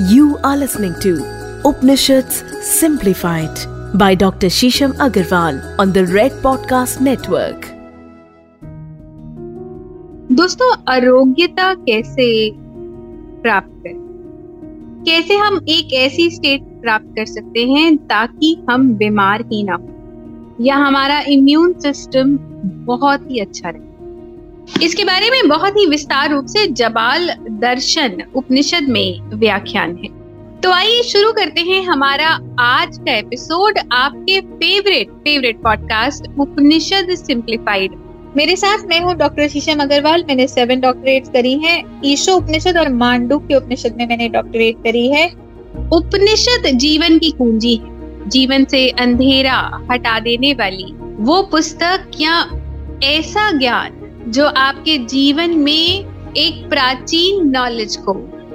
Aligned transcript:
You 0.00 0.38
are 0.44 0.58
listening 0.58 0.92
to 1.00 1.24
Upanishads 1.64 2.44
Simplified 2.62 3.58
by 3.94 4.14
Dr. 4.14 4.48
Shisham 4.48 4.92
Agarwal 4.98 5.78
on 5.78 5.92
the 5.92 6.04
Red 6.06 6.32
Podcast 6.42 7.00
Network. 7.00 7.64
दोस्तों 10.32 10.70
आरोग्यता 10.88 11.72
कैसे 11.74 12.28
प्राप्त 13.42 13.82
करें 13.86 15.04
कैसे 15.06 15.36
हम 15.36 15.56
एक 15.68 15.92
ऐसी 15.92 16.30
स्टेट 16.30 16.62
प्राप्त 16.62 17.06
कर 17.16 17.26
सकते 17.26 17.66
हैं 17.66 17.96
ताकि 17.96 18.66
हम 18.70 18.88
बीमार 18.94 19.40
ही 19.52 19.62
ना 19.62 19.74
हो 19.74 20.56
या 20.60 20.76
हमारा 20.76 21.20
इम्यून 21.28 21.72
सिस्टम 21.72 22.36
बहुत 22.86 23.30
ही 23.30 23.38
अच्छा 23.38 23.68
रहे 23.68 23.95
इसके 24.82 25.04
बारे 25.04 25.30
में 25.30 25.48
बहुत 25.48 25.76
ही 25.76 25.86
विस्तार 25.86 26.30
रूप 26.30 26.46
से 26.46 26.66
जबाल 26.66 27.30
दर्शन 27.50 28.22
उपनिषद 28.34 28.82
में 28.82 29.20
व्याख्यान 29.38 29.96
है। 29.96 30.08
तो 30.60 30.70
आइए 30.70 31.02
शुरू 31.02 31.32
करते 31.32 31.60
हैं 31.60 31.82
हमारा 31.84 32.28
आज 32.60 32.98
का 32.98 33.16
एपिसोड, 33.16 33.78
आपके 33.92 34.40
favourite 34.40 35.08
favourite 35.08 35.56
podcast 35.56 36.38
Upanishad 36.38 37.14
simplified 37.14 37.90
मेरे 38.36 38.56
साथ 38.56 38.78
मैं 38.86 39.00
हूँ 39.00 39.14
डॉक्टर 39.14 39.48
शीशम 39.48 39.78
अग्रवाल, 39.78 40.24
मैंने 40.28 40.46
सेवन 40.46 40.80
डॉक्टरेट 40.80 41.26
करी 41.32 41.54
है। 41.54 41.82
ईशो 42.04 42.36
उपनिषद 42.36 42.76
और 42.76 42.92
मांडू 42.92 43.38
के 43.38 43.54
उपनिषद 43.54 43.94
में 43.96 44.06
मैंने 44.06 44.28
डॉक्टरेट 44.28 44.76
करी 44.76 45.08
है। 45.08 45.26
उपनिषद 45.92 46.66
जीवन 46.66 47.18
की 47.18 47.30
कुंजी 47.30 47.74
है। 47.74 48.28
जीवन 48.28 48.64
से 48.64 48.88
अंधेरा 48.88 49.86
हटा 49.90 50.20
देने 50.20 50.52
वाली 50.52 50.92
वो 51.20 51.42
पुस्तक 51.42 52.10
या 52.20 52.38
ऐसा 53.04 53.50
ज्ञान 53.58 53.90
जो 54.28 54.46
आपके 54.46 54.98
जीवन 54.98 55.50
में 55.50 56.32
एक 56.36 56.68
प्राचीन 56.70 57.48
नॉलेज 57.48 57.96
को 57.96 58.12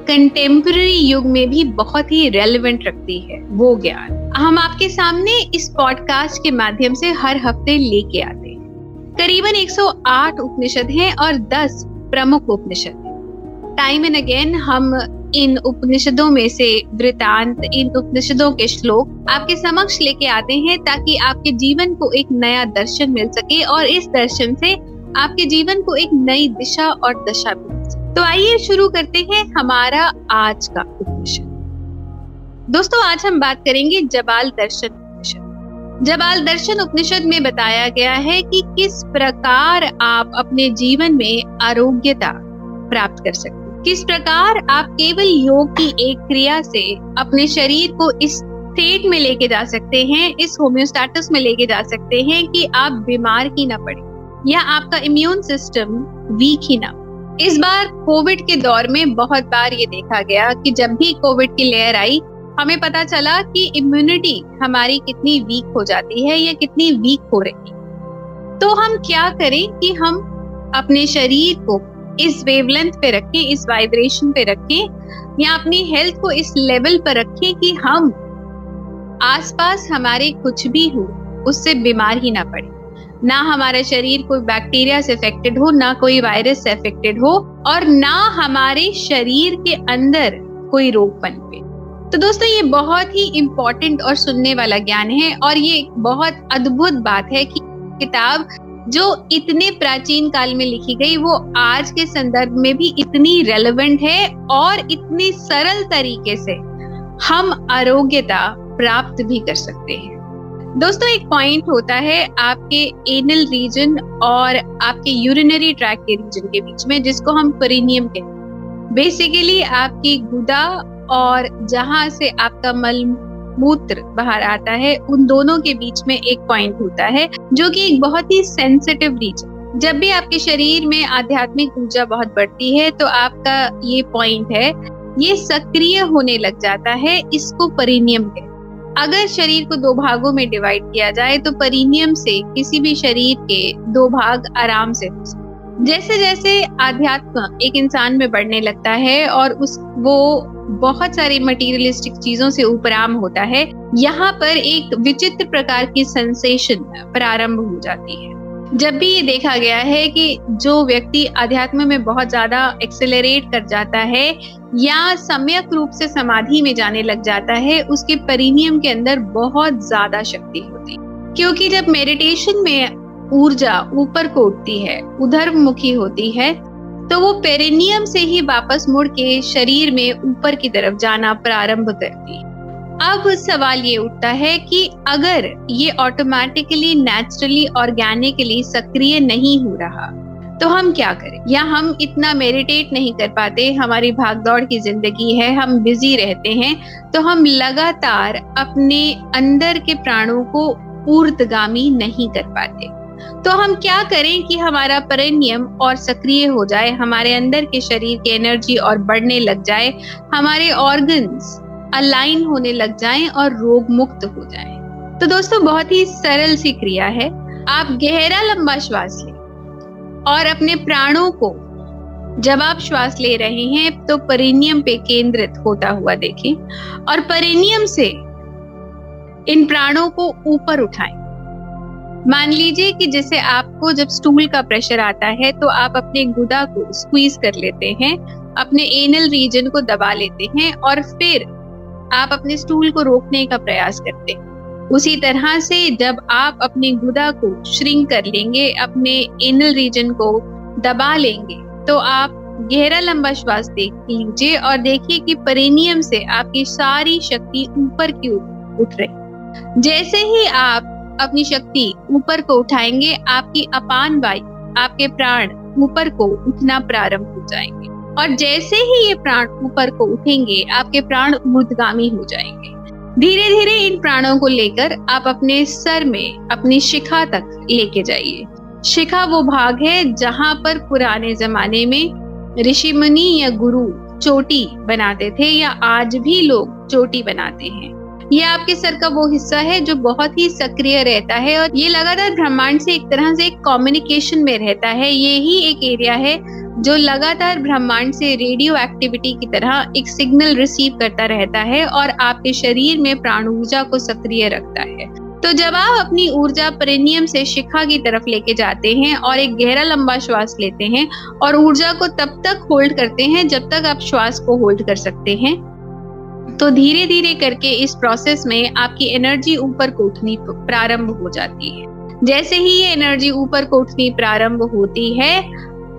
कंटेम्प्रेरी 0.07 0.97
युग 0.97 1.25
में 1.25 1.49
भी 1.49 1.63
बहुत 1.63 2.11
ही 2.11 2.29
रेलिवेंट 2.29 2.87
रखती 2.87 3.19
है, 3.19 3.39
वो 3.41 3.75
ज्ञान। 3.75 4.31
हम 4.35 4.57
आपके 4.57 4.89
सामने 4.89 5.39
इस 5.55 5.69
पॉडकास्ट 5.69 6.43
के 6.43 6.51
माध्यम 6.51 6.93
से 6.93 7.11
हर 7.11 7.37
हफ़्ते 7.37 7.77
लेके 7.77 8.21
आते 8.21 8.49
हैं। 8.49 9.15
करीबन 9.17 9.55
108 9.55 10.39
उपनिषद 10.39 10.91
हैं 10.91 11.15
और 11.15 11.37
10 11.37 11.83
प्रमुख 11.87 12.49
उपनिषद 12.49 13.03
हैं। 13.05 13.75
टाइम 13.77 14.05
एंड 14.05 14.17
अगेन 14.17 14.55
हम 14.55 14.93
इन 15.35 15.57
उपनिषदों 15.57 16.29
में 16.29 16.49
से 16.49 16.83
वृतांत, 16.93 17.61
इन 17.73 17.89
उपनिषदों 17.89 18.51
के 18.51 18.67
श्लोक 18.67 19.25
आपके 19.29 19.55
समक्ष 19.55 20.01
लेके 20.01 20.25
आते 20.25 20.53
हैं 20.53 20.79
ताकि 20.79 21.17
आपके 21.17 21.51
जीवन 21.51 21.93
को 21.93 22.11
एक 22.11 22.27
नया 22.31 22.65
दर्शन 22.65 23.11
मिल 23.11 23.29
सके 23.29 23.63
और 23.63 23.85
इस 23.85 24.07
दर्शन 24.07 24.55
से 24.55 24.90
आपके 25.17 25.45
जीवन 25.45 25.81
को 25.81 25.95
एक 25.95 26.09
नई 26.13 26.47
दिशा 26.47 26.87
और 26.87 27.13
दशा 27.29 27.53
भी 27.53 28.13
तो 28.15 28.21
आइए 28.21 28.57
शुरू 28.57 28.89
करते 28.89 29.19
हैं 29.19 29.43
हमारा 29.57 30.11
आज 30.31 30.67
का 30.67 30.81
उपनिषद। 30.81 31.47
दोस्तों, 32.69 33.03
आज 33.05 33.25
हम 33.25 33.39
बात 33.39 33.57
करेंगे 33.57 34.01
जबाल 34.01 34.49
दर्शन 34.49 34.87
उपनिषद। 34.87 36.05
जबाल 36.05 36.45
दर्शन 36.45 36.81
उपनिषद 36.81 37.25
में 37.25 37.43
बताया 37.43 37.87
गया 37.89 38.13
है 38.13 38.41
कि 38.41 38.61
किस 38.65 39.03
प्रकार 39.03 39.83
आप 40.01 40.31
अपने 40.35 40.69
जीवन 40.69 41.15
में 41.15 41.57
आरोग्यता 41.61 42.31
प्राप्त 42.89 43.23
कर 43.23 43.33
सकते 43.33 43.83
किस 43.83 44.03
प्रकार 44.03 44.57
आप 44.69 44.89
केवल 44.91 45.27
योग 45.27 45.71
की 45.71 46.11
एक 46.11 46.19
क्रिया 46.19 46.61
से 46.61 46.95
अपने 47.17 47.47
शरीर 47.47 47.91
को 47.91 48.11
इस 48.19 48.37
स्टेट 48.37 49.05
में 49.05 49.19
लेके 49.19 49.47
जा 49.47 49.63
सकते 49.63 50.05
हैं, 50.05 50.33
इस 50.39 50.57
होम्योस्टेटस 50.61 51.29
में 51.31 51.39
लेके 51.39 51.65
जा 51.65 51.81
सकते 51.83 52.21
हैं 52.21 52.47
कि 52.47 52.65
आप 52.75 52.91
बीमार 52.91 53.47
ही 53.47 53.65
ना 53.65 53.77
पड़े। 53.77 54.10
या 54.47 54.59
आपका 54.59 54.97
इम्यून 54.97 55.41
सिस्टम 55.41 55.95
वीक 56.37 56.59
ही 56.63 56.77
ना 56.77 56.97
इस 57.41 57.57
बार 57.57 57.87
कोविड 58.05 58.41
के 58.41 58.55
दौर 58.55 58.87
में 58.87 59.13
बहुत 59.15 59.43
बार 59.43 59.73
ये 59.73 59.85
देखा 59.85 60.21
गया 60.21 60.51
कि 60.53 60.71
जब 60.71 60.95
भी 60.95 61.11
कोविड 61.13 61.55
की 61.55 61.63
लेयर 61.63 61.95
आई, 61.95 62.19
हमें 62.59 62.79
पता 62.79 63.03
चला 63.03 63.41
कि 63.41 63.71
इम्यूनिटी 63.75 64.43
हमारी 64.63 64.97
कितनी 64.99 65.39
वीक 65.41 65.73
हो 65.75 65.83
जाती 65.83 66.27
है 66.27 66.37
या 66.37 66.53
कितनी 66.53 66.91
वीक 66.91 67.29
हो 67.33 67.41
रही 67.41 67.79
तो 68.59 68.73
हम 68.75 68.97
क्या 68.97 69.29
करें 69.29 69.79
कि 69.79 69.93
हम 69.93 70.17
अपने 70.75 71.05
शरीर 71.07 71.59
को 71.59 71.79
इस 72.19 72.43
वेवलेंथ 72.43 72.91
पे 72.91 73.11
रखें, 73.11 73.39
इस 73.39 73.65
वाइब्रेशन 73.69 74.31
पे 74.31 74.43
रखें, 74.43 75.37
या 75.39 75.53
अपनी 75.53 75.83
हेल्थ 75.83 76.19
को 76.21 76.31
इस 76.31 76.53
लेवल 76.57 76.97
पर 76.97 77.17
रखें 77.17 77.53
कि 77.55 77.71
हम 77.73 78.11
आसपास 79.23 79.87
हमारे 79.91 80.29
कुछ 80.43 80.67
भी 80.67 80.87
हो, 80.89 81.03
उससे 81.47 81.73
बीमार 81.73 82.17
ही 82.17 82.31
ना 82.31 82.43
पड़े। 82.43 82.80
ना 83.23 83.35
हमारा 83.43 83.81
शरीर 83.83 84.21
कोई 84.21 84.39
बैक्टीरिया 84.41 85.01
से 85.01 85.13
अफेक्टेड 85.13 85.57
हो, 85.59 85.69
ना 85.71 85.93
कोई 85.93 86.19
वायरस 86.21 86.63
से 86.63 86.69
अफेक्टेड 86.69 87.19
हो 87.19 87.33
और 87.67 87.85
ना 87.87 88.15
हमारे 88.35 88.91
शरीर 88.97 89.55
के 89.67 89.73
अंदर 89.93 90.37
कोई 90.71 90.91
रोग 90.91 91.19
बन 91.21 91.37
पे 91.41 91.59
तो 92.11 92.17
दोस्तों, 92.17 92.47
ये 92.47 92.61
बहुत 92.63 93.15
ही 93.15 93.23
इम्पोर्टेंट 93.39 94.01
और 94.01 94.15
सुनने 94.15 94.53
वाला 94.53 94.77
ज्ञान 94.79 95.11
है 95.11 95.35
और 95.43 95.57
ये 95.57 95.85
बहुत 95.99 96.47
अद्भुत 96.51 96.93
बात 97.03 97.29
है 97.33 97.43
कि 97.45 97.59
किताब 97.99 98.47
जो 98.89 99.03
इतने 99.31 99.69
प्राचीन 99.71 100.29
काल 100.29 100.53
में 100.55 100.65
लिखी 100.65 100.95
गई, 100.95 101.17
वो 101.17 101.35
आज 101.57 101.91
के 101.91 102.05
संदर्भ 102.05 102.57
में 102.57 102.75
भी 102.77 102.93
इतनी 102.99 103.41
रेलेवेंट 103.41 104.01
है 104.01 104.27
और 104.51 104.79
इतनी 104.91 105.31
सरल 105.33 105.83
तरीके 105.89 106.35
से 106.37 106.53
हम 107.27 107.67
आरोग्यता 107.71 108.47
प्राप्त 108.77 109.23
भी 109.23 109.39
कर 109.39 109.55
सकते 109.55 109.93
हैं। 109.93 110.20
दोस्तों, 110.71 111.07
एक 111.09 111.25
पॉइंट 111.27 111.69
होता 111.69 111.95
है 111.95 112.27
आपके 112.39 112.77
एनल 113.09 113.45
रीजन 113.47 113.97
और 114.23 114.57
आपके 114.81 115.11
यूरिनरी 115.11 115.73
ट्रैक 115.73 115.99
के 115.99 116.15
रीजन 116.15 116.47
के 116.47 116.59
बीच 116.61 116.85
में, 116.87 117.01
जिसको 117.03 117.31
हम 117.31 117.49
परिनियम 117.51 118.05
कहते 118.05 118.19
हैं। 118.19 118.93
बेसिकली 118.93 119.61
आपकी 119.61 120.17
गुदा 120.19 120.63
और 121.11 121.47
जहाँ 121.69 122.07
से 122.09 122.29
आपका 122.29 122.71
मल, 122.73 123.03
मूत्र 123.59 124.01
बाहर 124.17 124.41
आता 124.41 124.71
है, 124.73 124.95
उन 124.99 125.25
दोनों 125.25 125.57
के 125.59 125.73
बीच 125.73 126.01
में 126.07 126.15
एक 126.15 126.39
पॉइंट 126.39 126.79
होता 126.81 127.05
है, 127.07 127.27
जो 127.53 127.69
कि 127.69 127.85
एक 127.87 127.99
बहुत 128.01 128.31
ही 128.31 128.43
सेंसिटिव 128.43 129.17
रीजन 129.17 129.79
जब 129.79 129.99
भी 129.99 130.09
आपके 130.09 130.39
शरीर 130.39 130.85
में 130.87 131.03
आध्यात्मिक 131.05 131.77
ऊर्जा 131.77 132.05
बहुत 132.05 132.33
बढ़ती 132.35 132.77
है 132.77 132.89
तो 132.91 133.05
आपका 133.07 133.81
ये 133.83 134.01
पॉइंट 134.13 134.51
है, 134.51 134.69
ये 135.19 135.35
सक्रिय 135.37 135.99
होने 136.05 136.37
लग 136.37 136.59
जाता 136.59 136.91
है, 136.97 137.21
इसको 137.33 137.67
परिनियम 137.67 138.23
कहते 138.23 138.50
अगर 138.97 139.27
शरीर 139.27 139.65
को 139.65 139.75
दो 139.75 139.93
भागों 139.93 140.33
में 140.33 140.49
डिवाइड 140.49 140.83
किया 140.83 141.11
जाए 141.11 141.37
तो 141.37 141.51
परिनियम 141.51 142.13
से 142.13 142.41
किसी 142.45 142.79
भी 142.79 142.95
शरीर 142.95 143.37
के 143.41 143.73
दो 143.73 144.09
भाग 144.09 144.43
आराम 144.57 144.93
से 144.93 145.07
हो 145.07 145.23
जैसे 145.83 146.17
जैसे 146.17 146.63
आध्यात्म 146.63 147.57
एक 147.61 147.75
इंसान 147.75 148.17
में 148.17 148.31
बढ़ने 148.31 148.61
लगता 148.61 148.91
है 148.91 149.27
और 149.27 149.51
उस, 149.51 149.79
वो 149.79 150.41
बहुत 150.81 151.15
सारी 151.15 151.39
मटेरियलिस्टिक 151.39 152.13
चीज़ों 152.13 152.49
से 152.49 152.63
उपराम 152.63 153.13
होता 153.13 153.41
है, 153.41 153.71
यहाँ 153.97 154.31
पर 154.31 154.57
एक 154.57 154.95
विचित्र 154.99 155.45
प्रकार 155.45 155.85
की 155.85 156.05
सेंसेशन 156.05 156.75
प्रारंभ 157.13 157.59
हो 157.59 157.79
जाती 157.79 158.25
है। 158.25 158.40
जब 158.73 158.97
भी 158.97 159.07
ये 159.07 159.21
देखा 159.21 159.55
गया 159.57 159.77
है 159.77 160.07
कि 160.07 160.37
जो 160.61 160.83
व्यक्ति 160.85 161.23
अध्यात्म 161.37 161.87
में 161.87 162.03
बहुत 162.03 162.29
ज़्यादा 162.29 162.59
एक्सेलरेट 162.83 163.51
कर 163.51 163.65
जाता 163.67 163.99
है 164.07 164.27
या 164.79 165.15
सम्यक 165.17 165.73
रूप 165.73 165.89
से 165.91 166.07
समाधि 166.07 166.61
में 166.61 166.73
जाने 166.75 167.01
लग 167.03 167.21
जाता 167.21 167.53
है, 167.53 167.81
उसके 167.83 168.15
परिनियम 168.27 168.79
के 168.79 168.89
अंदर 168.89 169.19
बहुत 169.33 169.81
ज़्यादा 169.87 170.21
शक्ति 170.23 170.59
होती 170.61 170.97
क्योंकि 171.35 171.69
जब 171.69 171.87
मेडिटेशन 171.89 172.63
में 172.63 173.29
ऊर्जा 173.33 173.79
ऊपर 173.93 174.27
को 174.27 174.45
उठती 174.45 174.79
है 174.79 175.01
उधर 175.21 175.53
मुखी 175.55 175.91
होती 175.93 176.29
है 176.31 176.53
तो 177.09 177.19
वो 177.19 177.33
पेरिनियम 177.41 178.05
से 178.05 178.19
ही 178.21 178.41
वापस 178.41 178.85
मुड़ 178.89 179.07
के 179.09 179.41
शरीर 179.43 179.91
में 179.91 180.11
ऊपर 180.21 180.55
की 180.55 180.69
तरफ़ 180.69 180.97
जाना 180.97 181.33
प्रारंभ 181.33 181.89
करती 181.91 182.37
है। 182.37 182.50
अब 183.01 183.23
सवाल 183.35 183.79
ये 183.79 183.95
उठता 183.97 184.29
है 184.29 184.57
कि 184.59 184.89
अगर 185.07 185.45
ये 185.69 185.91
ऑटोमेटिकली 185.99 186.93
नेचुरली 186.95 187.65
ऑर्गेनिकली 187.77 188.61
सक्रिय 188.63 189.19
नहीं 189.19 189.57
हो 189.59 189.75
रहा 189.75 190.07
तो 190.57 190.67
हम 190.69 190.91
क्या 190.93 191.13
करें? 191.13 191.39
या 191.49 191.61
हम 191.61 191.95
इतना 192.01 192.33
मेडिटेट 192.33 192.91
नहीं 192.93 193.13
कर 193.13 193.27
पाते? 193.27 193.71
हमारी 193.73 194.11
भागदौड़ 194.11 194.63
की 194.65 194.79
ज़िंदगी 194.79 195.37
है, 195.37 195.53
हम 195.55 195.77
बिज़ी 195.79 196.15
रहते 196.15 196.49
हैं 196.51 197.11
तो 197.11 197.21
हम 197.21 197.45
लगातार 197.45 198.35
अपने 198.57 199.01
अंदर 199.35 199.79
के 199.79 199.93
प्राणों 199.93 200.43
को 200.45 200.67
ऊर्दगामी 201.09 201.89
नहीं 201.89 202.29
कर 202.29 202.47
पाते। 202.49 202.89
तो 203.43 203.51
हम 203.53 203.75
क्या 203.77 204.01
करें 204.03 204.43
कि 204.43 204.57
हमारा 204.57 204.99
परिनियम 205.01 205.65
और 205.81 205.95
सक्रिय 205.97 206.45
हो 206.47 206.65
जाए, 206.65 206.91
हमारे 206.91 207.33
अंदर 207.33 207.65
के 207.65 207.81
शरीर 207.81 208.19
की 208.19 208.29
एनर्जी 208.29 208.75
और 208.77 208.97
बढ़ने 208.99 209.39
लग 209.39 209.63
जाए, 209.63 209.93
हमारे 210.33 210.69
ऑर्गन्स 210.71 211.57
अलाइन 211.93 212.43
होने 212.43 212.71
लग 212.73 212.97
जाएँ 212.97 213.27
और 213.27 213.57
रोग 213.57 213.89
मुक्त 213.89 214.25
हो 214.25 214.45
जाएँ। 214.45 214.77
तो 215.19 215.25
दोस्तों, 215.27 215.63
बहुत 215.65 215.91
ही 215.91 216.05
सरल 216.05 216.55
सी 216.55 216.71
क्रिया 216.73 217.05
है 217.05 217.27
आप 217.69 217.91
गहरा 218.01 218.41
लंबा 218.43 218.77
श्वास 218.77 219.21
लें 219.25 219.33
और 220.27 220.45
अपने 220.45 220.75
प्राणों 220.75 221.31
को 221.31 221.53
जब 222.41 222.61
आप 222.61 222.79
श्वास 222.79 223.19
ले 223.19 223.35
रहे 223.37 223.63
हैं 223.65 224.05
तो 224.05 224.17
परिनियम 224.17 224.81
पे 224.81 224.95
केंद्रित 224.97 225.53
होता 225.65 225.89
हुआ 225.89 226.15
देखें 226.15 226.53
और 227.03 227.21
परिनियम 227.21 227.85
से 227.85 228.05
इन 229.51 229.65
प्राणों 229.65 230.09
को 230.09 230.27
ऊपर 230.47 230.79
उठाएँ 230.79 231.13
मान 232.27 232.51
लीजिए 232.51 232.91
कि 232.91 233.07
जैसे 233.07 233.39
आपको 233.39 233.91
जब 233.91 234.07
स्टूल 234.07 234.47
का 234.47 234.61
प्रेशर 234.61 234.99
आता 234.99 235.27
है 235.37 235.51
तो 235.51 235.67
आप 235.67 235.93
अपने 235.97 236.25
गुदा 236.25 236.63
को 236.65 236.91
स्क्वीज 236.93 237.37
कर 237.37 237.55
लेते 237.55 237.95
हैं, 238.01 238.17
अपने 238.55 238.83
एनल 238.83 239.29
रीजन 239.29 239.69
को 239.69 239.81
दबा 239.81 240.13
लेते 240.13 240.49
हैं 240.57 240.73
और 240.73 241.01
फिर 241.01 241.45
आप 242.13 242.29
अपने 242.31 242.57
स्टूल 242.57 242.91
को 242.91 243.01
रोकने 243.01 243.45
का 243.45 243.57
प्रयास 243.57 243.99
करते 243.99 244.31
हैं। 244.31 244.49
उसी 244.89 245.15
तरह 245.15 245.59
से 245.59 245.89
जब 245.95 246.17
आप 246.31 246.59
अपने 246.61 246.91
गुदा 246.91 247.29
को 247.33 247.63
श्रिंक 247.63 248.09
कर 248.09 248.25
लेंगे, 248.25 248.69
अपने 248.81 249.11
एनल 249.43 249.73
रीजन 249.73 250.11
को 250.11 250.31
दबा 250.81 251.15
लेंगे 251.15 251.55
तो 251.85 251.97
आप 251.97 252.37
गहरा 252.73 252.99
लंबा 252.99 253.31
श्वास 253.33 253.67
देख 253.69 253.93
लीजिए 254.09 254.57
और 254.57 254.77
देखिए 254.77 255.19
कि 255.19 255.35
परिनियम 255.35 256.01
से 256.01 256.23
आपकी 256.31 256.65
सारी 256.65 257.19
शक्ति 257.19 257.65
ऊपर 257.77 258.11
की 258.15 258.29
उठ 258.83 258.95
रही 258.99 259.81
जैसे 259.81 260.17
ही 260.17 260.45
आप 260.47 261.17
अपनी 261.21 261.43
शक्ति 261.43 261.93
ऊपर 262.11 262.41
को 262.41 262.53
उठाएँगे, 262.53 263.13
आपकी 263.27 263.65
अपान 263.73 264.19
वायु, 264.19 264.43
आपके 264.77 265.07
प्राण 265.07 265.51
ऊपर 265.83 266.09
को 266.09 266.25
उठना 266.47 266.79
प्रारंभ 266.79 267.27
हो 267.27 267.45
जाएँगे। 267.47 267.90
और 268.19 268.35
जैसे 268.35 268.75
ही 268.75 269.07
ये 269.07 269.13
प्राण 269.13 269.47
ऊपर 269.65 269.89
को 269.89 270.05
उठेंगे, 270.05 270.63
आपके 270.73 271.01
प्राण 271.01 271.35
ऊर्धगामी 271.35 272.07
हो 272.09 272.25
जाएँगे। 272.25 272.69
धीरे 273.19 273.49
धीरे 273.49 273.77
इन 273.87 273.99
प्राणों 273.99 274.37
को 274.39 274.47
लेकर 274.47 274.95
आप 275.09 275.23
अपने 275.27 275.65
सर 275.65 276.05
में 276.05 276.47
अपनी 276.51 276.79
शिखा 276.79 277.25
तक 277.25 277.67
लेके 277.71 278.03
जाइए। 278.03 278.45
शिखा 278.85 279.25
वो 279.25 279.41
भाग 279.43 279.83
है 279.83 280.13
जहाँ 280.13 280.53
पर 280.55 280.77
पुराने 280.77 281.35
जमाने 281.35 281.85
में 281.85 282.61
ऋषि 282.63 282.91
मुनि 282.93 283.41
या 283.41 283.49
गुरु 283.49 283.87
चोटी 284.19 284.65
बनाते 284.77 285.29
थे 285.29 285.45
या 285.45 285.69
आज 285.69 286.15
भी 286.15 286.41
लोग 286.41 286.87
चोटी 286.87 287.23
बनाते 287.23 287.65
हैं। 287.65 287.89
ये 288.33 288.43
आपके 288.43 288.75
सर 288.75 288.95
का 288.95 289.07
वो 289.07 289.27
हिस्सा 289.31 289.57
है 289.57 289.79
जो 289.81 289.95
बहुत 289.95 290.37
ही 290.37 290.49
सक्रिय 290.49 291.03
रहता 291.03 291.35
है 291.35 291.57
और 291.59 291.69
ये 291.75 291.89
लगातार 291.89 292.31
ब्रह्मांड 292.31 292.79
से 292.79 292.93
एक 292.93 293.01
तरह 293.01 293.33
से 293.33 293.45
एक 293.45 293.57
कम्युनिकेशन 293.59 294.43
में 294.43 294.57
रहता 294.59 294.87
है। 294.87 295.11
ये 295.11 295.37
ही 295.37 295.57
एक 295.59 295.83
एरिया 295.83 296.13
है 296.13 296.35
जो 296.79 296.95
लगातार 296.95 297.59
ब्रह्मांड 297.59 298.13
से 298.13 298.35
रेडियो 298.35 298.75
एक्टिविटी 298.75 299.33
की 299.33 299.45
तरह 299.45 299.91
एक 299.97 300.07
सिग्नल 300.07 300.55
रिसीव 300.55 300.97
करता 300.97 301.25
रहता 301.25 301.59
है 301.59 301.85
और 301.85 302.09
आपके 302.09 302.53
शरीर 302.53 302.99
में 302.99 303.19
प्राण 303.21 303.47
ऊर्जा 303.47 303.83
को 303.83 303.99
सक्रिय 303.99 304.47
रखता 304.49 304.81
है। 304.81 305.07
तो 305.41 305.51
जब 305.51 305.75
आप 305.75 306.05
अपनी 306.05 306.29
ऊर्जा 306.29 306.69
परिनियम 306.69 307.25
से 307.25 307.45
शिखा 307.45 307.85
की 307.85 307.97
तरफ़ 307.97 308.23
लेके 308.27 308.53
जाते 308.53 308.93
हैं 308.95 309.15
और 309.15 309.39
एक 309.39 309.55
गहरा 309.55 309.83
लंबा 309.83 310.17
श्वास 310.17 310.55
लेते 310.59 310.83
हैं 310.83 311.07
और 311.43 311.55
ऊर्जा 311.55 311.93
को 311.93 312.07
तब 312.07 312.41
तक 312.45 312.67
होल्ड 312.71 312.97
करते 312.97 313.23
हैं 313.23 313.47
जब 313.47 313.69
तक 313.69 313.85
आप 313.85 313.99
श्वास 313.99 314.39
को 314.39 314.57
होल्ड 314.57 314.85
कर 314.85 314.95
सकते 314.95 315.35
हैं। 315.35 315.55
तो 316.59 316.69
धीरे 316.69 317.05
धीरे 317.05 317.33
करके 317.33 317.67
इस 317.67 317.95
प्रोसेस 317.95 318.43
में 318.47 318.71
आपकी 318.77 319.05
एनर्जी 319.05 319.55
ऊपर 319.55 319.91
को 319.91 320.03
उठनी 320.03 320.37
प्रारंभ 320.41 321.11
हो 321.11 321.29
जाती 321.29 321.81
है। 321.81 321.85
जैसे 322.23 322.55
ही 322.55 322.71
ये 322.71 322.87
एनर्जी 322.87 323.29
ऊपर 323.31 323.65
को 323.65 323.79
उठनी 323.79 324.09
प्रारंभ 324.09 324.61
होती 324.63 325.13
है 325.13 325.41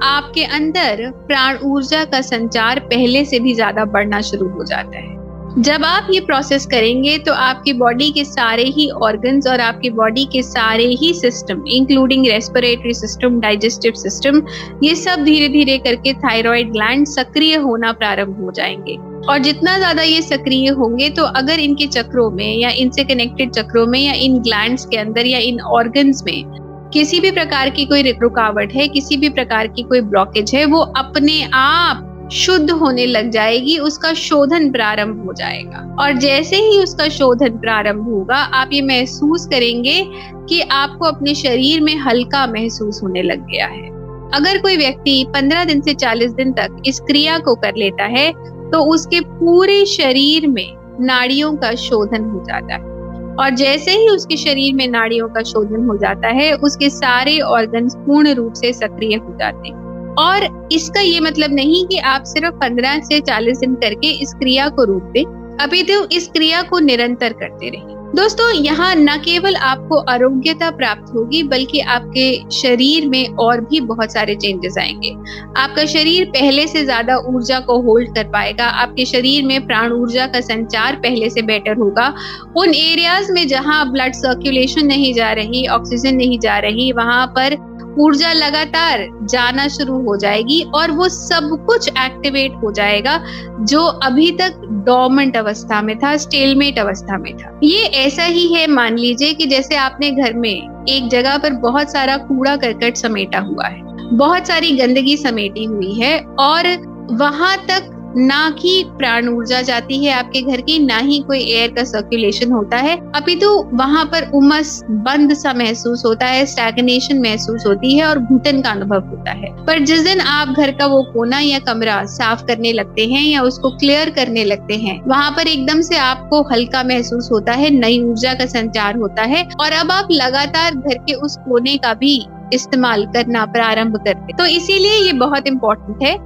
आपके 0.03 0.45
अंदर 0.47 1.11
प्राण 1.27 1.59
ऊर्जा 1.65 2.05
का 2.05 2.21
संचार 2.21 2.81
पहले 2.83 3.25
से 3.25 3.41
भी 3.41 3.55
ज़्यादा 3.55 3.85
बढ़ना 3.87 4.21
शुरू 4.21 4.49
हो 4.49 4.65
जाता 4.65 4.99
है। 4.99 5.21
जब 5.59 5.85
आप 5.85 6.07
ये 6.11 6.21
प्रोसेस 6.21 6.67
करेंगे 6.67 7.17
तो 7.19 7.33
आपकी 7.35 7.73
बॉडी 7.73 8.11
के 8.11 8.25
सारे 8.25 8.63
ही 8.67 8.89
ऑर्गन्स 9.03 9.47
और 9.47 9.61
आपकी 9.61 9.91
बॉडी 9.91 10.25
के 10.25 10.43
सारे 10.43 10.85
ही 11.01 11.13
system 11.15 11.65
including 11.69 12.27
respiratory 12.27 12.95
system 12.95 13.39
digestive 13.41 13.93
system 13.95 14.43
ये 14.83 14.95
सब 14.95 15.25
धीरे 15.25 15.49
धीरे 15.49 15.77
करके 15.79 16.15
थायराइड 16.15 16.73
ग्लैंड 16.73 17.07
सक्रिय 17.07 17.57
होना 17.57 17.93
प्रारंभ 17.93 18.41
हो 18.45 18.53
जाएँगे। 18.53 18.97
और 19.23 19.39
जितना 19.39 19.77
ज़्यादा 19.79 20.03
ये 20.03 20.23
सक्रिय 20.23 20.69
होंगे 20.71 21.09
तो 21.11 21.25
अगर 21.35 21.61
इनके 21.61 21.87
चक्रों 21.89 22.31
में 22.31 22.57
या 22.59 22.71
इनसे 22.77 23.05
कनेक्टेड 23.05 23.51
चक्रों 23.51 23.87
में 23.87 24.01
या 24.01 24.13
इन 24.15 24.39
ग्लैंड्स 24.39 24.87
के 24.87 24.97
अंदर 24.97 25.27
या 25.27 25.39
इन 25.39 25.61
ऑर्गन्स 25.61 26.23
में 26.27 26.62
किसी 26.93 27.21
भी 27.21 27.31
प्रकार 27.31 27.71
की 27.71 27.85
कोई 27.85 28.03
रुकावट 28.13 28.73
है, 28.73 28.89
किसी 28.89 29.17
भी 29.17 29.29
प्रकार 29.29 29.67
की 29.67 29.83
कोई 29.83 30.01
ब्लॉकेज 30.01 30.55
है, 30.55 30.65
वो 30.65 30.81
अपने 30.81 31.51
आप 31.55 32.29
शुद्ध 32.33 32.71
होने 32.71 33.07
लग 33.07 33.31
जाएगी, 33.31 33.79
उसका 33.79 34.13
शोधन 34.15 34.71
प्रारंभ 34.73 35.25
हो 35.27 35.33
जाएगा। 35.33 35.97
और 36.01 36.13
जैसे 36.13 36.57
ही 36.57 36.79
उसका 36.79 37.09
शोधन 37.09 37.59
प्रारंभ 37.59 38.05
होगा, 38.05 38.37
आप 38.37 38.71
ये 38.73 38.83
महसूस 38.83 39.47
करेंगे 39.47 40.05
कि 40.49 40.61
आपको 40.61 41.05
अपने 41.05 41.35
शरीर 41.35 41.81
में 41.81 41.97
हल्का 41.97 42.47
महसूस 42.47 43.03
होने 43.03 43.23
लग 43.23 43.47
गया 43.47 43.67
है। 43.67 43.91
अगर 44.35 44.59
कोई 44.59 44.77
व्यक्ति 44.77 45.25
15 45.29 45.65
दिन 45.65 45.81
से 45.81 45.95
40 45.95 46.33
दिन 46.33 46.53
तक 46.53 46.83
इस 46.87 47.01
क्रिया 47.01 47.39
को 47.39 47.55
कर 47.55 47.77
लेता 47.77 48.05
है 48.05 48.31
तो 48.71 48.85
उसके 48.85 49.21
पूरे 49.21 49.85
शरीर 49.87 50.47
में 50.47 50.69
नाड़ियों 51.01 51.53
का 51.57 51.75
शोधन 51.75 52.25
हो 52.25 52.45
जाता 52.45 52.75
है। 52.75 52.92
और 53.41 53.51
जैसे 53.51 53.91
ही 53.91 54.09
उसके 54.09 54.37
शरीर 54.37 54.75
में 54.75 54.87
नाड़ियों 54.89 55.29
का 55.29 55.43
शोधन 55.43 55.87
हो 55.87 55.97
जाता 55.97 56.29
है, 56.29 56.53
उसके 56.55 56.91
सारे 56.91 57.39
ऑर्गन 57.41 57.89
पूर्ण 58.07 58.35
रूप 58.35 58.53
से 58.53 58.73
सक्रिय 58.73 59.17
हो 59.17 59.37
जाते 59.39 59.69
हैं। 59.69 59.81
और 60.19 60.69
इसका 60.73 61.01
ये 61.01 61.21
मतलब 61.21 61.53
नहीं 61.53 61.87
कि 61.87 61.99
आप 61.99 62.25
सिर्फ़ 62.25 62.55
15 62.57 63.01
से 63.01 63.21
40 63.21 63.59
दिन 63.59 63.75
करके 63.75 64.11
इस 64.23 64.35
क्रिया 64.35 64.69
को 64.69 64.85
रोक 64.85 65.03
दें, 65.13 65.25
अभी 65.59 65.83
तो 65.83 66.05
इस 66.13 66.29
क्रिया 66.29 66.63
को 66.63 66.79
निरंतर 66.79 67.33
करते 67.33 67.69
रहिए 67.69 67.97
दोस्तों, 68.15 68.51
यहाँ 68.55 68.95
न 68.95 69.17
केवल 69.17 69.55
आपको 69.57 69.97
आरोग्यता 70.11 70.71
प्राप्त 70.71 71.15
होगी, 71.15 71.43
बल्कि 71.43 71.81
आपके 71.81 72.51
शरीर 72.53 73.09
में 73.09 73.37
और 73.37 73.61
भी 73.61 73.81
बहुत 73.81 74.13
सारे 74.13 74.35
चेंजेस 74.35 74.75
आएँगे। 74.79 75.13
आपका 75.61 75.85
शरीर 75.85 76.25
पहले 76.25 76.67
से 76.67 76.85
ज़्यादा 76.85 77.17
ऊर्जा 77.29 77.61
को 77.61 77.81
होल्ड 77.83 78.15
कर 78.15 78.29
पाएगा, 78.29 78.65
आपके 78.65 79.05
शरीर 79.05 79.45
में 79.45 79.67
प्राण 79.67 79.93
ऊर्जा 79.93 80.27
का 80.27 80.41
संचार 80.41 80.97
पहले 80.97 81.31
से 81.31 81.43
बेटर 81.43 81.77
होगा। 81.77 82.13
उन 82.57 82.75
एरियाज़ 82.75 83.33
में 83.33 83.47
जहाँ 83.49 83.91
ब्लड 83.93 84.13
सर्कुलेशन 84.13 84.87
नहीं 84.87 85.13
जा 85.15 85.33
रही 85.33 85.67
ऑक्सीजन 85.69 86.17
नहीं 86.17 86.39
जा 86.39 86.59
रही, 86.59 86.91
वहाँ 86.93 87.27
पर 87.27 87.57
ऊर्जा 87.99 88.33
लगातार 88.33 89.07
जाना 89.23 89.67
शुरू 89.69 90.01
हो 90.03 90.17
जाएगी 90.17 90.63
और 90.75 90.91
वो 90.91 91.09
सब 91.09 91.65
कुछ 91.67 91.89
एक्टिवेट 91.89 92.53
हो 92.63 92.73
जाएगा 92.73 93.19
जो 93.61 93.83
अभी 93.83 94.31
तक 94.33 94.61
डोमेंट 94.87 95.37
अवस्था 95.37 95.81
में 95.83 95.97
था 95.99 96.17
स्टेलमेट 96.17 96.79
अवस्था 96.79 97.19
में 97.19 97.37
था। 97.37 97.59
ये 97.63 97.83
ऐसा 97.99 98.25
ही 98.25 98.47
है, 98.55 98.67
मान 98.67 98.99
लीजिए 98.99 99.33
कि 99.35 99.47
जैसे 99.47 99.77
आपने 99.77 100.11
घर 100.11 100.35
में 100.35 100.85
एक 100.89 101.09
जगह 101.09 101.37
पर 101.39 101.53
बहुत 101.63 101.93
सारा 101.93 102.17
कूड़ा 102.19 102.57
करकट 102.57 102.97
समेटा 102.97 103.41
हुआ 103.41 103.67
है, 103.67 103.81
बहुत 104.13 104.47
सारी 104.47 104.71
गंदगी 104.77 105.17
समेटी 105.17 105.65
हुई 105.65 105.93
है 105.95 106.19
और 106.41 106.77
वहाँ 107.13 107.57
तक 107.69 107.92
ना 108.17 108.47
ही 108.59 108.83
प्राण 108.99 109.29
ऊर्जा 109.29 109.61
जाती 109.63 110.05
है 110.05 110.13
आपके 110.13 110.41
घर 110.43 110.61
की, 110.61 110.79
ना 110.79 110.99
ही 110.99 111.19
कोई 111.21 111.39
एयर 111.41 111.71
का 111.73 111.85
सर्कुलेशन 111.85 112.53
होता 112.53 112.77
है। 112.79 112.97
अभी 113.15 113.35
तो 113.37 113.51
वहाँ 113.75 114.05
पर 114.05 114.31
उमस, 114.35 114.83
बंद 114.91 115.35
सा 115.35 115.53
महसूस 115.53 116.05
होता 116.05 116.27
है 116.27 116.45
स्टैगनेशन 116.47 117.21
महसूस 117.21 117.67
होती 117.67 117.95
है 117.97 118.05
और 118.07 118.19
घुटन 118.19 118.61
का 118.63 118.71
अनुभव 118.71 119.09
होता 119.09 119.31
है। 119.33 119.51
पर 119.65 119.79
जिस 119.81 120.01
दिन 120.01 120.21
आप 120.21 120.49
घर 120.49 120.73
का 120.73 120.87
वो 120.87 121.03
कोना 121.13 121.39
या 121.41 121.59
कमरा 121.59 122.05
साफ़ 122.09 122.45
करने 122.45 122.73
लगते 122.73 123.07
हैं 123.07 123.23
या 123.23 123.43
उसको 123.43 123.71
क्लियर 123.71 124.11
करने 124.11 124.45
लगते 124.45 124.77
हैं, 124.77 125.01
वहाँ 125.07 125.31
पर 125.31 125.49
एकदम 125.49 125.81
से 125.81 125.97
आपको 125.99 126.43
हल्का 126.53 126.83
महसूस 126.85 127.29
होता 127.33 127.53
है, 127.53 127.71
नई 127.71 128.01
ऊर्जा 128.03 128.35
का 128.35 128.47
संचार 128.49 128.97
होता 128.97 129.23
है 129.25 129.43
और 129.61 129.73
अब 129.73 129.91
आप 129.93 130.09
लगातार 130.13 130.75
घर 130.75 130.99
के 130.99 131.15
उस 131.17 131.37
कोने 131.39 131.77
का 131.77 131.95
भी 131.95 132.15
इस्तेमाल 132.53 133.05
करना 133.07 133.45
प्रारंभ 133.47 133.97
करते 133.97 134.33
तो 134.33 134.47
इसीलिए 134.47 134.97
ये 134.97 135.13
बहुत 135.19 135.47
इम्पोर्टेंट 135.47 136.03
है। 136.03 136.17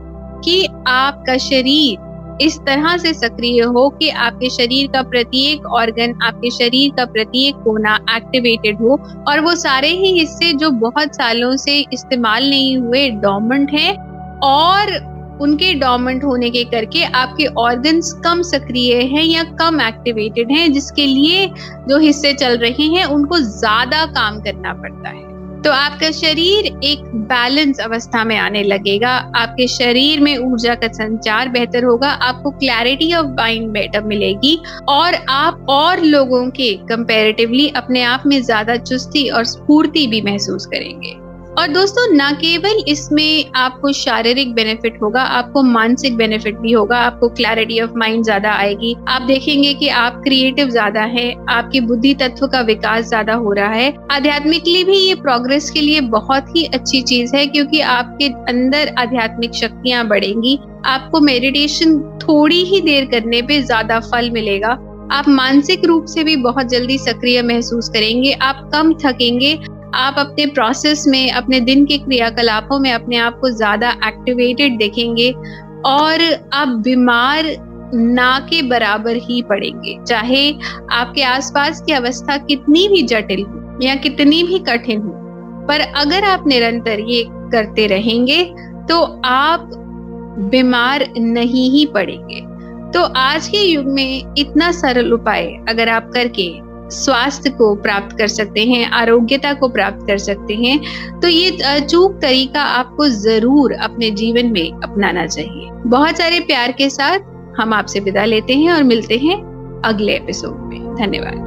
कि 0.47 0.67
आपका 0.88 1.37
शरीर 1.38 2.05
इस 2.43 2.59
तरह 2.59 2.97
से 2.97 3.12
सक्रिय 3.15 3.62
हो 3.65 3.88
कि 3.91 4.09
आपके 4.09 4.49
शरीर 4.50 4.87
का 4.93 5.03
प्रत्येक 5.03 5.67
ऑर्गन 5.67 6.15
आपके 6.23 6.50
शरीर 6.50 6.91
का 6.97 7.05
प्रत्येक 7.05 7.55
कोना 7.55 7.95
एक्टिवेटेड 8.17 8.81
हो। 8.81 8.99
और 9.29 9.41
वो 9.41 9.55
सारे 9.55 9.88
ही 9.91 10.12
हिस्से 10.19 10.53
जो 10.53 10.71
बहुत 10.81 11.15
सालों 11.17 11.57
से 11.57 11.79
इस्तेमाल 11.93 12.49
नहीं 12.50 12.76
हुए 12.79 13.09
डोमेंट 13.23 13.71
हैं 13.71 13.93
और 14.41 14.93
उनके 15.43 15.73
डोमेंट 15.75 16.25
होने 16.25 16.50
के 16.50 16.65
करके 16.65 17.03
आपके 17.15 17.47
ऑर्गन्स 17.61 18.12
कम 18.25 18.43
सक्रिय 18.43 18.95
हैं 19.05 19.25
या 19.25 19.43
कम 19.59 19.81
एक्टिवेटेड 19.81 20.53
हैं, 20.53 20.73
जिसके 20.73 21.07
लिए 21.07 21.47
जो 21.88 21.99
हिस्से 21.99 22.33
चल 22.35 22.57
रहे 22.59 22.87
हैं, 22.87 23.05
उनको 23.07 23.38
ज़्यादा 23.38 24.05
काम 24.12 24.41
करना 24.41 24.73
पड़ता 24.75 25.09
है। 25.09 25.36
तो 25.67 25.71
आपका 25.73 26.11
शरीर 26.11 26.67
एक 26.85 27.05
बैलेंस 27.29 27.79
अवस्था 27.81 28.23
में 28.25 28.37
आने 28.37 28.63
लगेगा। 28.63 29.11
आपके 29.37 29.67
शरीर 29.69 30.21
में 30.21 30.37
ऊर्जा 30.39 30.75
का 30.75 30.89
संचार 30.89 31.49
बेहतर 31.49 31.85
होगा, 31.85 32.09
आपको 32.09 32.51
क्लैरिटी 32.51 33.13
ऑफ़ 33.15 33.27
माइंड 33.33 33.69
बेटर 33.71 34.05
मिलेगी 34.05 34.57
और 34.89 35.15
आप 35.31 35.67
और 35.71 36.03
लोगों 36.05 36.49
के 36.51 36.73
कंपैरेटिवली 36.87 37.69
अपने 37.77 38.03
आप 38.05 38.27
में 38.27 38.41
ज़्यादा 38.43 38.77
चुस्ती 38.77 39.29
और 39.29 39.45
स्फूर्ति 39.47 40.07
भी 40.07 40.23
महसूस 40.23 40.67
करेंगे। 40.67 41.25
और 41.57 41.69
दोस्तों, 41.69 42.03
न 42.13 42.31
केवल 42.33 42.83
इसमें 42.89 43.53
आपको 43.57 43.93
शारीरिक 43.93 44.53
बेनिफिट 44.55 45.01
होगा, 45.03 45.21
आपको 45.21 45.63
मानसिक 45.63 46.17
बेनिफिट 46.17 46.59
भी 46.59 46.73
होगा, 46.73 46.97
आपको 46.99 47.29
क्लैरिटी 47.29 47.81
ऑफ़ 47.81 47.91
माइंड 47.97 48.25
ज़्यादा 48.25 48.51
आएगी। 48.53 48.95
आप 49.09 49.23
देखेंगे 49.23 49.73
कि 49.75 49.89
आप 49.91 50.21
क्रिएटिव 50.25 50.71
ज़्यादा 50.71 51.03
है, 51.03 51.31
आपकी 51.49 51.81
बुद्धि 51.81 52.13
तत्व 52.15 52.47
का 52.47 52.61
विकास 52.63 53.05
ज़्यादा 53.05 53.35
हो 53.35 53.53
रहा 53.53 53.73
है। 53.73 53.93
आध्यात्मिकली 54.11 54.83
भी 54.85 54.97
ये 54.99 55.15
प्रोग्रेस 55.15 55.71
के 55.71 55.81
लिए 55.81 56.01
बहुत 56.11 56.57
ही 56.57 56.65
अच्छी 56.65 57.01
चीज़ 57.03 57.35
है, 57.37 57.47
क्योंकि 57.47 57.81
आपके 57.81 58.29
अंदर 58.49 58.95
आध्यात्मिक 58.99 59.55
शक्तियाँ 59.55 60.07
बढ़ेंगी। 60.09 60.59
आपको 60.87 61.21
मेडिटेशन 61.21 61.99
थोड़ी 62.23 62.63
ही 62.65 62.81
देर 62.81 63.05
करने 63.05 63.41
पे 63.43 63.61
ज़्यादा 63.63 63.99
फल 64.03 64.31
मिलेगा। 64.31 64.79
आप 65.13 65.29
मानसिक 65.29 65.85
रूप 65.85 66.05
से 66.05 66.23
भी 66.25 66.37
बहुत 66.37 66.69
जल्दी 66.69 66.99
सक्रिय 66.99 67.43
महसूस 67.43 67.89
करेंगे, 67.89 68.33
आप 68.33 68.69
कम 68.73 68.93
थकेंगे 68.95 69.55
आप 69.97 70.19
अपने 70.19 70.47
प्रोसेस 70.47 71.05
में, 71.09 71.31
अपने 71.33 71.61
दिन 71.61 71.85
के 71.87 71.99
क्रियाकलापों 71.99 72.79
में 72.79 72.91
अपने 72.93 73.17
आप 73.19 73.38
को 73.41 73.50
ज़्यादा 73.50 73.91
एक्टिवेटेड 74.07 74.76
देखेंगे 74.79 75.31
और 75.87 76.23
आप 76.55 76.69
बीमार 76.85 77.45
ना 77.95 78.38
के 78.50 78.61
बराबर 78.69 79.17
ही 79.19 79.41
पड़ेंगे। 79.43 79.97
चाहे 80.05 80.50
आपके 80.93 81.23
आसपास 81.25 81.81
की 81.81 81.93
अवस्था 81.93 82.37
कितनी 82.38 82.87
भी 82.88 83.03
जटिल 83.05 83.43
हो 83.43 83.79
या 83.83 83.95
कितनी 83.97 84.43
भी 84.43 84.59
कठिन 84.69 85.00
हो, 85.00 85.12
पर 85.69 85.81
अगर 85.97 86.25
आप 86.25 86.47
निरंतर 86.47 87.00
ये 87.00 87.25
करते 87.53 87.87
रहेंगे 87.87 88.45
तो 88.88 89.00
आप 89.25 89.71
बीमार 90.50 91.07
नहीं 91.19 91.71
ही 91.71 91.85
पड़ेंगे। 91.87 92.41
तो 92.93 93.03
आज 93.19 93.49
के 93.49 93.59
युग 93.62 93.87
में 93.87 94.35
इतना 94.38 94.71
सरल 94.73 95.12
उपाय 95.12 95.47
अगर 95.69 95.88
आप 95.88 96.11
करके 96.15 96.49
स्वास्थ्य 96.90 97.50
को 97.50 97.75
प्राप्त 97.76 98.16
कर 98.19 98.28
सकते 98.28 98.64
हैं, 98.64 98.85
आरोग्यता 98.93 99.52
को 99.52 99.69
प्राप्त 99.69 100.07
कर 100.07 100.19
सकते 100.19 100.55
हैं 100.55 101.21
तो 101.21 101.28
ये 101.28 101.50
अचूक 101.66 102.19
तरीका 102.23 102.62
आपको 102.62 103.09
ज़रूर 103.09 103.73
अपने 103.75 104.11
जीवन 104.12 104.52
में 104.52 104.73
अपनाना 104.75 105.26
चाहिए। 105.26 105.71
बहुत 105.87 106.19
सारे 106.19 106.40
प्यार 106.43 106.73
के 106.73 106.88
साथ 106.90 107.35
हम 107.59 107.75
आपसे 107.75 108.00
विदा 108.00 108.25
लेते 108.25 108.55
हैं 108.55 108.73
और 108.73 108.83
मिलते 108.83 109.19
हैं 109.19 109.37
अगले 109.85 110.14
एपिसोड 110.14 110.59
में। 110.62 110.95
धन्यवाद। 110.97 111.45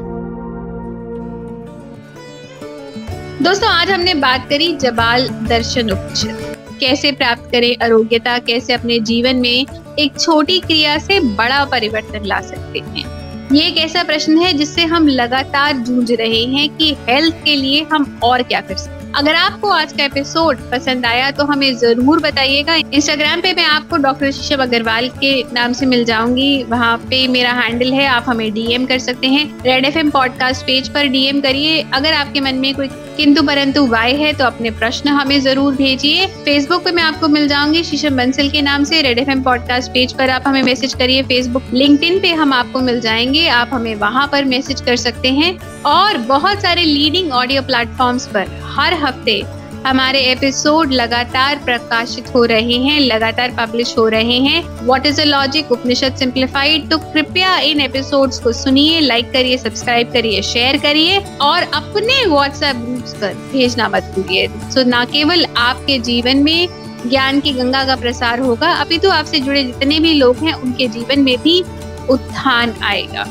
दोस्तों, 3.44 3.70
आज 3.70 3.92
हमने 3.92 4.14
बात 4.16 4.48
करी 4.50 4.76
जबाल 4.78 5.28
दर्शन 5.30 5.92
उपनिषद। 5.92 6.56
कैसे 6.80 7.12
प्राप्त 7.12 7.52
करें 7.52 7.76
आरोग्यता, 7.84 8.38
कैसे 8.40 8.74
अपने 8.74 9.00
जीवन 9.02 9.36
में 9.36 9.66
एक 10.00 10.20
छोटी 10.20 10.60
क्रिया 10.60 10.98
से 10.98 11.20
बड़ा 11.20 11.64
परिवर्तन 11.66 12.26
ला 12.26 12.40
सकते 12.42 12.80
हैं। 12.80 13.19
ये 13.52 13.62
एक 13.68 13.78
ऐसा 13.78 14.02
प्रश्न 14.04 14.38
है 14.38 14.52
जिससे 14.54 14.82
हम 14.86 15.08
लगातार 15.08 15.78
जूझ 15.78 16.12
रहे 16.12 16.44
हैं 16.46 16.68
कि 16.70 16.92
हेल्थ 17.08 17.36
के 17.46 17.56
लिए 17.56 17.82
हम 17.94 18.20
और 18.24 18.42
क्या 18.44 18.60
कर 18.62 18.76
सकते 18.76 18.98
अगर 19.18 19.36
आपको 19.36 19.70
आज 19.70 19.94
का 19.94 20.04
एपिसोड 20.04 20.58
पसंद 20.72 21.06
आया 21.06 21.30
तो 21.32 21.44
हमें 21.44 21.74
ज़रूर 21.78 22.20
बताइएगा। 22.20 22.74
इंस्टाग्राम 22.76 23.42
पे 23.42 23.54
मैं 23.54 23.64
आपको 23.66 23.98
डॉक्टर 23.98 24.32
शिशव 24.32 24.62
अग्रवाल 24.62 25.08
के 25.16 25.32
नाम 25.54 25.74
से 25.74 25.86
मिल 25.86 26.04
जाऊँगी। 26.06 26.64
वहाँ 26.64 26.96
पे 27.10 27.28
मेरा 27.28 27.52
हैंडल 27.52 27.94
है, 27.94 28.06
आप 28.08 28.26
हमें 28.28 28.52
डीएम 28.54 28.86
कर 28.86 29.00
सकते 29.00 29.28
हैं। 29.28 29.46
रेड 29.64 29.86
एफएम 29.86 30.10
पॉडकास्ट 30.10 30.66
पेज 30.66 30.90
पर 30.90 31.08
डीएम 31.08 31.42
करिए। 31.42 31.82
अगर 31.94 32.14
आपके 32.14 32.40
मन 32.40 32.56
में 32.56 32.74
कोई 32.76 32.90
किंतु 33.20 33.42
परंतु 33.44 33.86
वाई 33.88 34.14
है 34.16 34.32
तो 34.34 34.44
अपने 34.46 34.70
प्रश्न 34.72 35.10
हमें 35.10 35.40
ज़रूर 35.42 35.76
भेजिए। 35.76 36.28
फेसबुक 36.46 36.84
पे 36.84 36.92
मैं 36.92 37.04
आपको 37.04 37.28
मिल 37.28 37.48
जाऊँगी 37.48 37.84
शीशम 37.84 38.18
बंसल 38.18 38.50
के 38.50 38.62
नाम 38.62 38.84
से 38.84 39.02
रेड 39.02 39.20
एफएम 39.20 39.42
पॉडकास्ट 39.44 39.92
पेज 39.92 40.14
पर। 40.14 40.30
आप 40.30 40.44
हमें 40.48 40.62
मैसेज 40.64 40.94
करिए 40.94 41.24
फेसबुक 41.24 41.64
लिंक्डइन 41.74 42.20
पे 42.20 42.32
हम 42.34 42.54
आपको 42.54 42.80
मिल 42.80 43.00
जाएँगे। 43.02 43.48
आप 43.50 43.70
हमें 43.74 43.94
वहाँ 43.98 44.28
पर 44.28 44.46
मैसेज 44.46 44.82
कर 44.82 44.96
सकते 44.96 45.32
हैं। 45.32 45.58
और 45.86 46.18
बहुत 46.28 46.62
सारे 46.62 46.84
लीडिंग 46.84 47.32
ऑडियो 47.34 47.62
प्लेटफॉर्म्स 47.62 48.28
पर, 48.28 48.48
हर 48.76 48.94
हफ़्ते 49.04 49.42
हमारे 49.86 50.20
एपिसोड 50.22 50.92
लगातार 50.92 51.60
प्रकाशित 51.66 52.34
हो 52.34 52.44
रहे 52.46 52.78
हैं, 52.78 53.00
लगातार 53.00 53.52
पब्लिश 53.60 53.94
हो 53.98 54.08
रहे 54.08 54.38
हैं। 54.40 54.62
What 54.86 55.06
is 55.06 55.22
a 55.22 55.24
logic 55.24 55.72
Upanishad 55.72 56.16
simplified 56.16 56.90
तो 56.90 56.98
कृपया 56.98 57.58
इन 57.60 57.82
एपिसोड्स 57.82 58.40
को 58.40 58.52
सुनिए 58.54 59.00
लाइक 59.00 59.32
करिए 59.32 59.58
सब्सक्राइब 59.58 60.12
करिए 60.14 60.42
शेयर 60.42 60.78
करिए 60.78 61.20
और 61.42 61.64
अपने 61.74 62.26
व्हाट्सएप 62.26 62.76
ग्रुप्स 62.76 63.14
पर 63.14 63.34
भेजना 63.54 63.90
मत 63.90 64.14
भूलिए। 64.16 64.48
सो 64.48 64.84
न 64.88 65.06
केवल 65.12 65.46
आपके 65.58 65.98
जीवन 66.00 66.44
में 66.44 66.68
ज्ञान 67.08 67.40
की 67.40 67.54
गंगा 67.54 67.84
का 67.86 67.96
प्रसार 67.96 68.40
होगा 68.40 68.72
अभी 68.76 68.98
तो 68.98 69.10
आपसे 69.10 69.40
जुड़े 69.40 69.64
जितने 69.64 70.00
भी 70.00 70.14
लोग 70.14 70.38
हैं, 70.38 70.54
उनके 70.54 70.88
जीवन 70.88 71.20
में 71.20 71.38
भी 71.38 71.62
उत्थान 72.10 72.76
आएगा। 72.84 73.28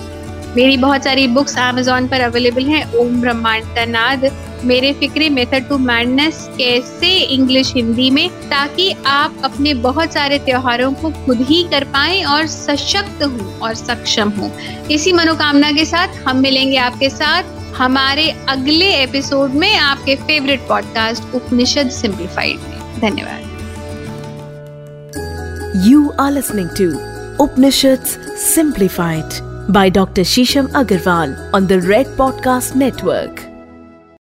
मेरी 0.56 0.76
बहुत 0.76 1.04
सारी 1.04 1.26
बुक्स 1.28 1.58
अमेजोन 1.58 2.06
पर 2.08 2.20
अवेलेबल 2.20 2.64
हैं। 2.64 2.84
ओम 2.94 3.20
ब्रह्मांड 3.20 3.78
नाद 3.88 4.30
मेरे 4.64 4.92
फिक्रे 4.92 5.28
मेथड 5.28 5.68
टू 5.68 5.78
मैडनेस 5.78 6.50
कैसे 6.58 7.16
इंग्लिश 7.18 7.74
हिंदी 7.74 8.10
में, 8.10 8.28
ताकि 8.30 8.96
आप 9.06 9.34
अपने 9.44 9.74
बहुत 9.74 10.12
सारे 10.12 10.38
त्योहारों 10.38 10.92
को 10.92 11.10
खुद 11.10 11.40
ही 11.40 11.62
कर 11.62 11.84
पाए 11.84 12.22
और 12.22 12.46
सशक्त 12.46 13.22
हो 13.22 13.60
और 13.62 13.74
सक्षम 13.74 14.30
हो 14.30 14.50
इसी 14.90 15.12
मनोकामना 15.12 15.72
के 15.72 15.84
साथ 15.84 16.08
हम 16.28 16.36
मिलेंगे 16.36 16.76
आपके 16.76 17.10
साथ 17.10 17.42
हमारे 17.76 18.30
अगले 18.48 18.92
एपिसोड 18.94 19.50
में 19.50 19.76
आपके 19.76 20.16
फेवरेट 20.16 20.60
पॉडकास्ट 20.60 21.34
उपनिषद 21.34 21.90
सिंप्लीफाइड 21.90 22.56
में 22.58 23.00
धन्यवाद 23.00 23.44
you 25.86 26.10
are 26.20 26.32
listening 26.32 26.68
to 26.68 26.90
Upanishad 27.44 28.04
simplified 28.54 29.48
by 29.68 29.90
Dr. 29.90 30.22
Shisham 30.22 30.68
Agarwal 30.68 31.50
on 31.52 31.66
the 31.66 31.80
Red 31.82 32.06
Podcast 32.16 32.74
Network. 32.74 33.47